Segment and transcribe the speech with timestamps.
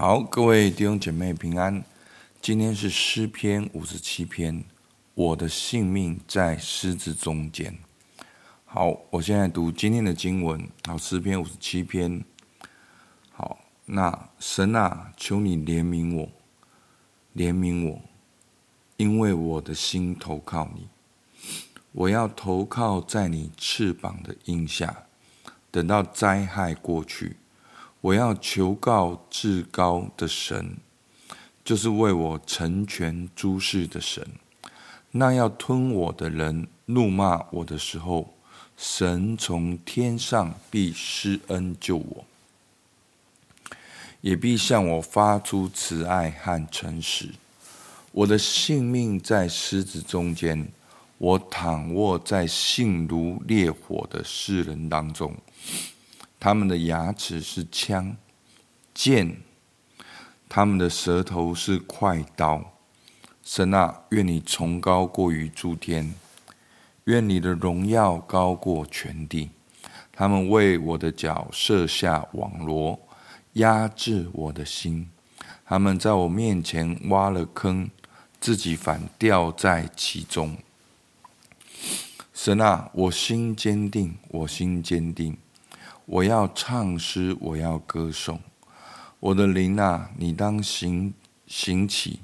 [0.00, 1.82] 好，各位弟兄姐妹平安。
[2.40, 4.62] 今天是诗篇五十七篇，
[5.12, 7.76] 我的性命在狮子中间。
[8.64, 10.68] 好，我现在读今天的经文。
[10.86, 12.22] 好，诗篇五十七篇。
[13.32, 16.28] 好，那神啊，求你怜悯我，
[17.34, 18.00] 怜悯我，
[18.98, 20.86] 因为我的心投靠你。
[21.90, 25.06] 我要投靠在你翅膀的荫下，
[25.72, 27.36] 等到灾害过去。
[28.00, 30.76] 我要求告至高的神，
[31.64, 34.26] 就是为我成全诸事的神。
[35.10, 38.34] 那要吞我的人怒骂我的时候，
[38.76, 42.24] 神从天上必施恩救我，
[44.20, 47.30] 也必向我发出慈爱和诚实。
[48.12, 50.70] 我的性命在狮子中间，
[51.18, 55.34] 我躺卧在性如烈火的世人当中。
[56.40, 58.16] 他们的牙齿是枪、
[58.94, 59.36] 剑，
[60.48, 62.74] 他们的舌头是快刀。
[63.42, 66.14] 神啊，愿你崇高过于诸天，
[67.04, 69.50] 愿你的荣耀高过全地。
[70.12, 73.00] 他们为我的脚设下网罗，
[73.54, 75.08] 压制我的心。
[75.64, 77.90] 他们在我面前挖了坑，
[78.40, 80.56] 自己反掉在其中。
[82.34, 85.36] 神啊，我心坚定，我心坚定。
[86.10, 88.40] 我要唱诗，我要歌颂，
[89.20, 91.12] 我的灵啊，你当行
[91.46, 92.20] 行起；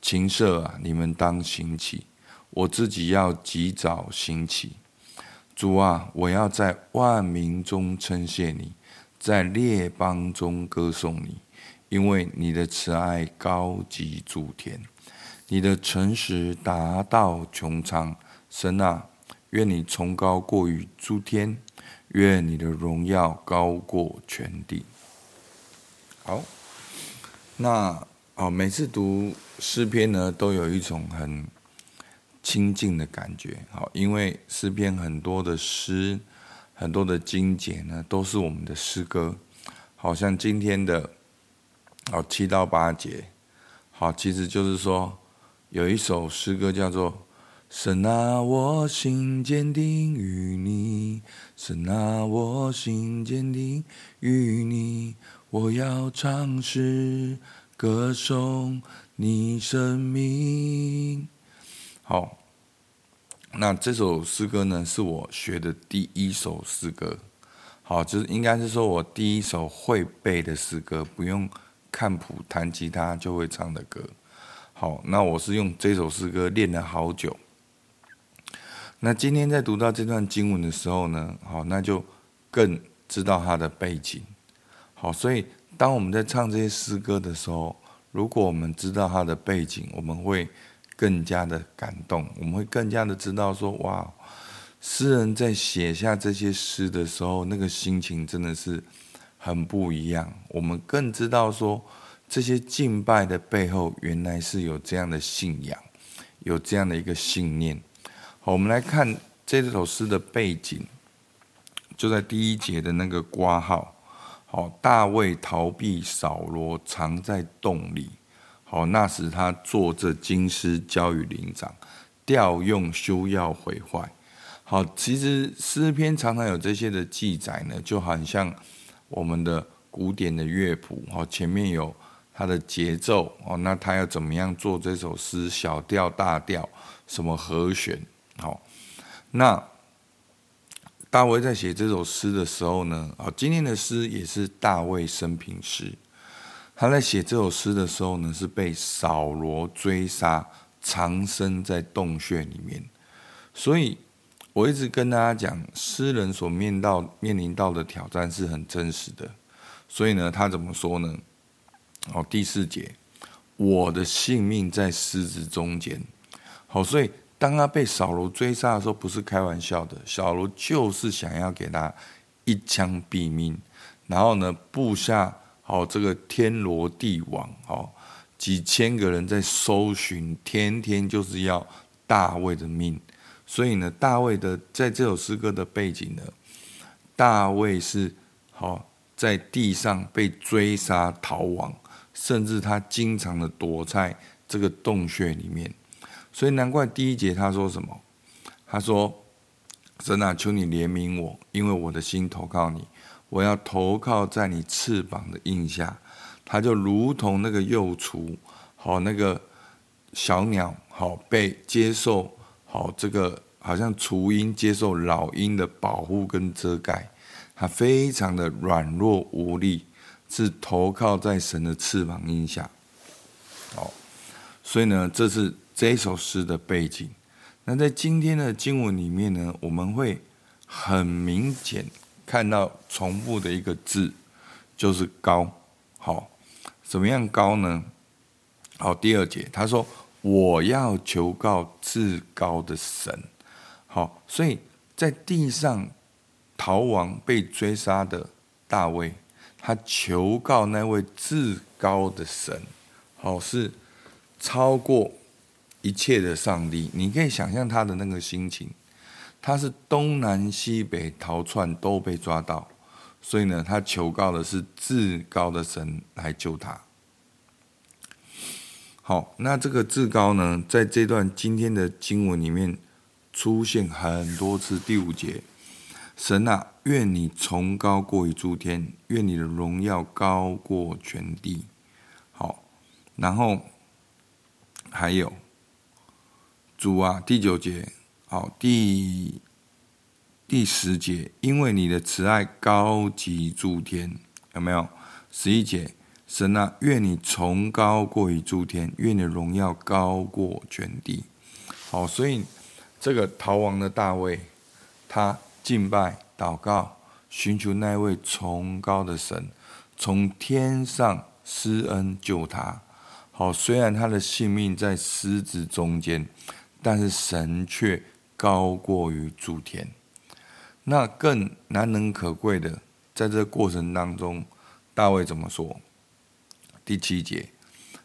[0.00, 2.06] 琴瑟啊，你们当行起。
[2.48, 4.76] 我自己要及早行起。
[5.54, 8.72] 主啊，我要在万民中称谢你，
[9.18, 11.42] 在列邦中歌颂你，
[11.90, 14.80] 因为你的慈爱高及诸天，
[15.48, 18.16] 你的诚实达到穹苍。
[18.48, 19.04] 神啊，
[19.50, 21.58] 愿你崇高过于诸天。
[22.08, 24.84] 愿你的荣耀高过全地。
[26.22, 26.42] 好，
[27.56, 31.46] 那哦，每次读诗篇呢，都有一种很
[32.42, 33.58] 亲近的感觉。
[33.70, 36.18] 好，因为诗篇很多的诗，
[36.74, 39.34] 很多的经简呢，都是我们的诗歌。
[39.94, 41.10] 好像今天的
[42.12, 43.24] 哦七到八节，
[43.90, 45.18] 好，其实就是说
[45.70, 47.25] 有一首诗歌叫做。
[47.68, 51.20] 神啊，我心坚定于你；
[51.56, 53.84] 神啊，我心坚定
[54.20, 55.16] 于你。
[55.50, 57.38] 我要唱诗
[57.76, 58.80] 歌颂
[59.16, 61.26] 你生命。
[62.02, 62.38] 好，
[63.52, 67.18] 那这首诗歌呢，是我学的第一首诗歌。
[67.82, 71.48] 好，就是应该是说我第一首会背的诗歌，不用
[71.90, 74.00] 看谱弹吉他就会唱的歌。
[74.72, 77.36] 好，那我是用这首诗歌练了好久。
[79.06, 82.04] 那今天在读到这段经文的时候呢，好，那就
[82.50, 84.20] 更知道它的背景。
[84.94, 85.46] 好，所以
[85.76, 87.76] 当我们在唱这些诗歌的时候，
[88.10, 90.48] 如果我们知道它的背景，我们会
[90.96, 94.12] 更加的感动，我们会更加的知道说，哇，
[94.80, 98.82] 诗人在写下这些诗的时候，那个心情真的是
[99.38, 100.32] 很不一样。
[100.48, 101.80] 我们更知道说，
[102.28, 105.78] 这些敬拜的背后，原来是有这样的信仰，
[106.40, 107.80] 有这样的一个信念。
[108.46, 110.86] 好，我们来看这首诗的背景，
[111.96, 113.92] 就在第一节的那个括号。
[114.44, 118.08] 好，大卫逃避扫罗，藏在洞里。
[118.62, 121.74] 好，那时他坐着经师交与灵长，
[122.24, 124.08] 调用修要毁坏。
[124.62, 128.54] 好，其实诗篇常常有这些的记载呢，就好像
[129.08, 131.04] 我们的古典的乐谱。
[131.10, 131.92] 好，前面有
[132.32, 133.36] 它的节奏。
[133.44, 135.50] 哦，那他要怎么样做这首诗？
[135.50, 136.68] 小调、大调，
[137.08, 138.00] 什么和弦？
[138.38, 138.60] 好，
[139.30, 139.62] 那
[141.08, 145.94] 大卫在写这首诗的时候呢，啊，今天的诗也是大卫生平诗。
[146.74, 150.46] 他在写这首诗的时候呢，是被扫罗追杀，
[150.82, 152.84] 藏身在洞穴里面。
[153.54, 153.96] 所以
[154.52, 159.30] 我一直跟大家讲，诗人所面到面临到的挑战是很真实的。
[159.88, 161.16] 所以呢，他怎么说呢？
[162.12, 162.94] 哦，第四节，
[163.56, 166.02] 我的性命在狮子中间。
[166.66, 167.10] 好，所以。
[167.38, 171.92] 当他被扫罗追杀的时候，不是开玩笑的，扫罗就是想要给他
[172.44, 173.58] 一枪毙命。
[174.06, 177.90] 然后呢，布下好这个天罗地网，哦
[178.38, 181.66] 几千个人在搜寻，天天就是要
[182.06, 183.00] 大卫的命。
[183.46, 186.22] 所以呢，大卫的在这首诗歌的背景呢，
[187.14, 188.14] 大卫是
[188.50, 191.74] 好在地上被追杀逃亡，
[192.14, 194.16] 甚至他经常的躲在
[194.48, 195.72] 这个洞穴里面。
[196.36, 197.98] 所以难怪第一节他说什么？
[198.66, 199.24] 他说
[200.04, 202.86] ：“神啊，求你怜悯我，因为我的心投靠你。
[203.30, 205.96] 我要投靠在你翅膀的荫下，
[206.44, 208.36] 他就如同那个幼雏，
[208.74, 209.40] 好那个
[210.12, 212.30] 小鸟，好被接受，
[212.66, 217.10] 好这个好像雏鹰接受老鹰的保护跟遮盖，
[217.54, 219.86] 他非常的软弱无力，
[220.28, 222.68] 是投靠在神的翅膀荫下。
[223.74, 223.90] 好，
[224.62, 227.08] 所以呢，这是这首诗的背景。
[227.64, 230.20] 那在今天的经文里面呢，我们会
[230.66, 231.84] 很明显
[232.24, 234.12] 看到重复的一个字，
[234.76, 235.48] 就是高。
[235.98, 236.30] 好。
[236.88, 237.82] 怎么样高呢？
[238.78, 239.84] 好，第二节他说
[240.22, 243.24] ：“我要求告至高的神。”
[243.88, 244.56] 好，所以
[244.94, 245.90] 在地上
[246.56, 248.24] 逃亡被追杀的
[248.68, 249.12] 大卫，
[249.58, 252.62] 他求告那位至高的神，
[253.16, 253.72] 好，是
[254.38, 255.10] 超过
[255.86, 256.90] 一切的上帝。
[256.92, 258.70] 你可以想象他的那个心情，
[259.40, 262.68] 他是东南西北逃窜都被抓到。
[263.20, 266.80] 所以呢，他求告的是至高的神来救他。
[269.02, 272.76] 好，那这个至高呢，在这段今天的经文里面
[273.32, 274.80] 出现很多次。
[274.80, 275.42] 第五节，
[276.16, 281.66] 神啊，愿你崇高过于诸天，愿你的荣耀高过全地。
[282.32, 282.64] 好，
[283.14, 283.60] 然后
[284.90, 285.32] 还有
[286.76, 287.88] 主啊，第九节，
[288.26, 289.40] 好，第。
[290.48, 294.16] 第十节，因为你的慈爱高及诸天，
[294.54, 294.88] 有没有？
[295.28, 301.24] 十一节，神啊，愿你崇高过于诸天，愿你的荣耀高过全地。
[301.90, 302.44] 好，所以
[303.00, 304.38] 这个逃亡的大卫，
[305.08, 306.96] 他敬拜、祷告，
[307.28, 309.48] 寻求那位崇高的神，
[309.96, 312.82] 从天上施恩救他。
[313.32, 316.24] 好，虽然他的性命在狮子中间，
[316.86, 318.00] 但是神却
[318.36, 319.88] 高过于诸天。
[320.84, 322.80] 那更难能可贵的，
[323.12, 324.44] 在这过程当中，
[324.94, 325.80] 大卫怎么说？
[326.84, 327.48] 第七节，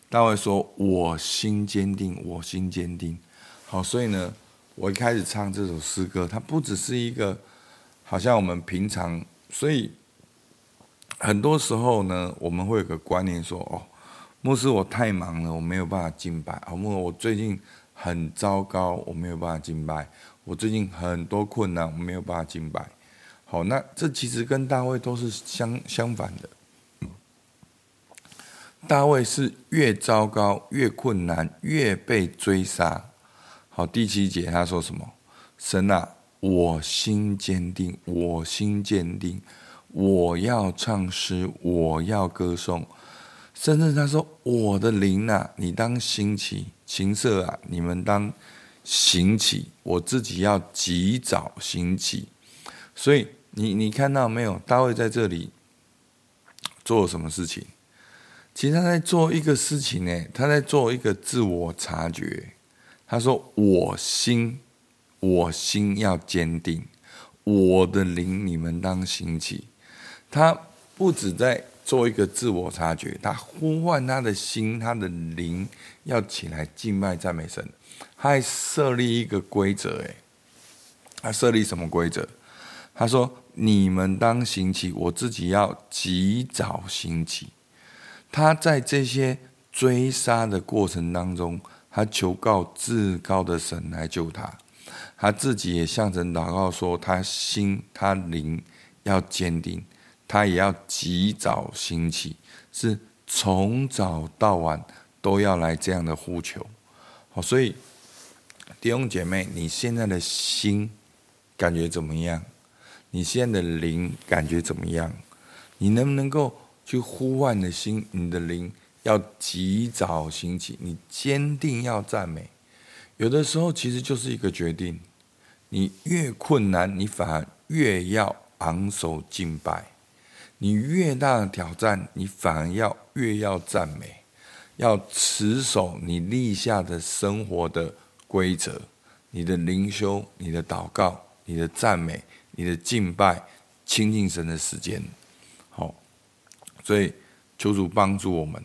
[0.09, 3.19] 大卫说：“我心坚定，我心坚定。”
[3.69, 4.33] 好，所以呢，
[4.73, 7.37] 我一开始唱这首诗歌，它不只是一个，
[8.03, 9.91] 好像我们平常，所以
[11.19, 13.83] 很多时候呢，我们会有个观念说：“哦，
[14.41, 17.61] 牧师，我太忙了，我没有办法敬拜。”哦，牧师，我最近
[18.01, 20.09] 很糟糕，我没有办法敬拜。
[20.43, 22.83] 我最近很多困难，我没有办法敬拜。
[23.45, 26.49] 好，那这其实跟大卫都是相相反的。
[28.87, 33.11] 大卫是越糟糕、越困难、越被追杀。
[33.69, 35.07] 好，第七节他说什么？
[35.59, 39.39] 神啊，我心坚定，我心坚定，
[39.89, 42.83] 我要唱诗，我要歌颂。
[43.61, 48.33] 甚至他说：“我的灵啊，你当兴起；琴瑟啊，你们当。”
[48.83, 52.29] 兴起，我自己要及早兴起。
[52.95, 54.59] 所以你你看到没有？
[54.65, 55.51] 大卫在这里
[56.83, 57.63] 做什么事情？
[58.55, 62.53] 其实他在做一个事情呢，他在做一个自我察觉。
[63.05, 64.59] 他说：“我心，
[65.19, 66.83] 我心要坚定，
[67.43, 69.67] 我的灵你们当兴起。”
[70.31, 70.59] 他
[70.97, 75.67] 不止在做一个自我察觉，他呼唤他的心，他的灵
[76.05, 77.67] 要起来敬拜赞美神。
[78.15, 80.15] 他还设立一个规则，哎，
[81.21, 82.25] 他设立什么规则？
[82.95, 87.49] 他说：“你们当兴起，我自己要及早兴起。”
[88.31, 89.37] 他在这些
[89.69, 91.59] 追杀的过程当中，
[91.91, 94.49] 他求告至高的神来救他。
[95.17, 98.63] 他自己也向神祷告说：“他心、他灵
[99.03, 99.83] 要坚定，
[100.31, 102.37] 他也要及早兴起，
[102.71, 102.97] 是
[103.27, 104.81] 从早到晚
[105.21, 106.65] 都要来这样的呼求。”
[107.35, 107.75] 好，所以。
[108.79, 110.89] 弟兄姐妹，你现在的心
[111.57, 112.41] 感觉怎么样？
[113.09, 115.11] 你现在的灵感觉怎么样？
[115.77, 118.07] 你能不能够去呼唤的心？
[118.11, 118.71] 你的灵
[119.03, 122.49] 要及早兴起，你坚定要赞美。
[123.17, 125.01] 有的时候其实就是一个决定，
[125.67, 129.90] 你越困难，你反而越要昂首敬拜；
[130.63, 134.23] 你越大的挑战，你反而要越要赞美，
[134.77, 137.91] 要持守你立下的生活的。
[138.27, 138.79] 规则，
[139.31, 143.43] 你的灵修、你的祷告、你的赞美、你的敬拜、
[143.85, 145.03] 亲近神的时间，
[145.69, 145.93] 好，
[146.81, 147.11] 所以
[147.57, 148.63] 求主帮助我们。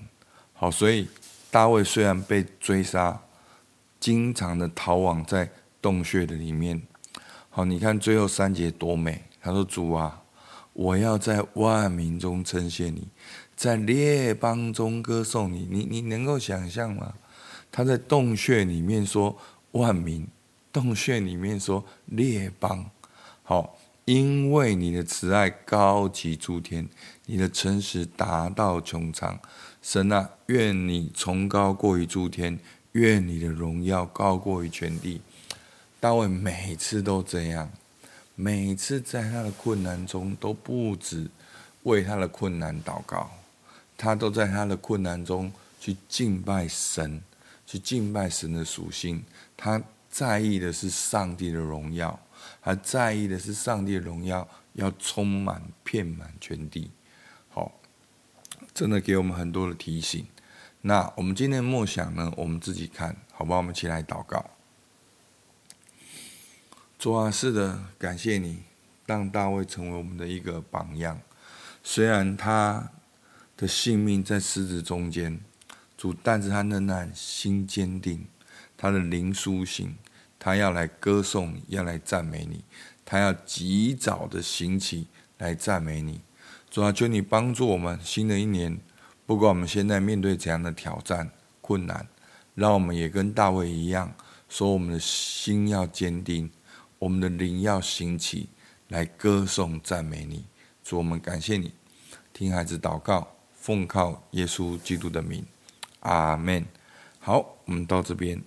[0.52, 1.08] 好，所以
[1.50, 3.20] 大卫虽然被追杀，
[3.98, 5.50] 经常的逃亡在
[5.82, 6.80] 洞穴的里面。
[7.50, 9.24] 好，你看最后三节多美。
[9.42, 10.22] 他说：“主啊，
[10.76, 13.08] 我要在万民中称谢你，
[13.56, 15.66] 在列邦中歌颂你。
[15.70, 17.14] 你你能够想象吗？
[17.72, 19.36] 他在洞穴里面说。
[19.72, 20.26] 万民
[20.72, 22.88] 洞穴里面说列邦，
[23.42, 26.88] 好，因为你的慈爱高及诸天，
[27.26, 29.38] 你的诚实达到穹苍。
[29.82, 32.58] 神啊，愿你崇高过于诸天，
[32.92, 35.20] 愿你的荣耀高过于全地。
[36.00, 37.70] 大卫每次都这样，
[38.38, 41.26] 每次在他的困难中都不止
[41.84, 43.30] 为他的困难祷告，
[43.96, 45.50] 他都在他的困难中
[45.80, 47.22] 去敬拜神，
[47.66, 49.24] 去敬拜神的属性。
[49.56, 52.20] 他在意的是上帝的荣耀，
[52.60, 56.90] 他在意的是上帝的荣耀要充满遍满全地。
[57.48, 57.72] 好，
[58.74, 60.26] 真的给我们很多的提醒。
[60.82, 62.30] 那我们今天的默想呢？
[62.36, 63.56] 我们自己看好吧。
[63.56, 64.44] 我们起来祷告。
[67.06, 68.64] 主啊，是的，感谢你
[69.06, 71.20] 让大卫成为我们的一个榜样。
[71.84, 72.90] 虽然他
[73.56, 75.38] 的性命在狮子中间，
[75.96, 78.26] 主，但是他仍然心坚定，
[78.76, 79.94] 他的灵苏醒，
[80.36, 82.64] 他要来歌颂，要来赞美你，
[83.04, 85.06] 他要及早的行起
[85.38, 86.20] 来赞美你。
[86.68, 88.80] 主啊，求你帮助我们，新的一年，
[89.24, 92.08] 不管我们现在面对怎样的挑战、困难，
[92.56, 94.12] 让我们也跟大卫一样，
[94.48, 96.50] 说我们的心要坚定。
[96.98, 98.48] 我们的灵要兴起，
[98.88, 100.44] 来歌颂赞美你。
[100.82, 101.72] 主，我们感谢你，
[102.32, 105.44] 听孩子祷告，奉靠耶稣基督的名，
[106.00, 106.64] 阿门。
[107.18, 108.42] 好，我们到这边。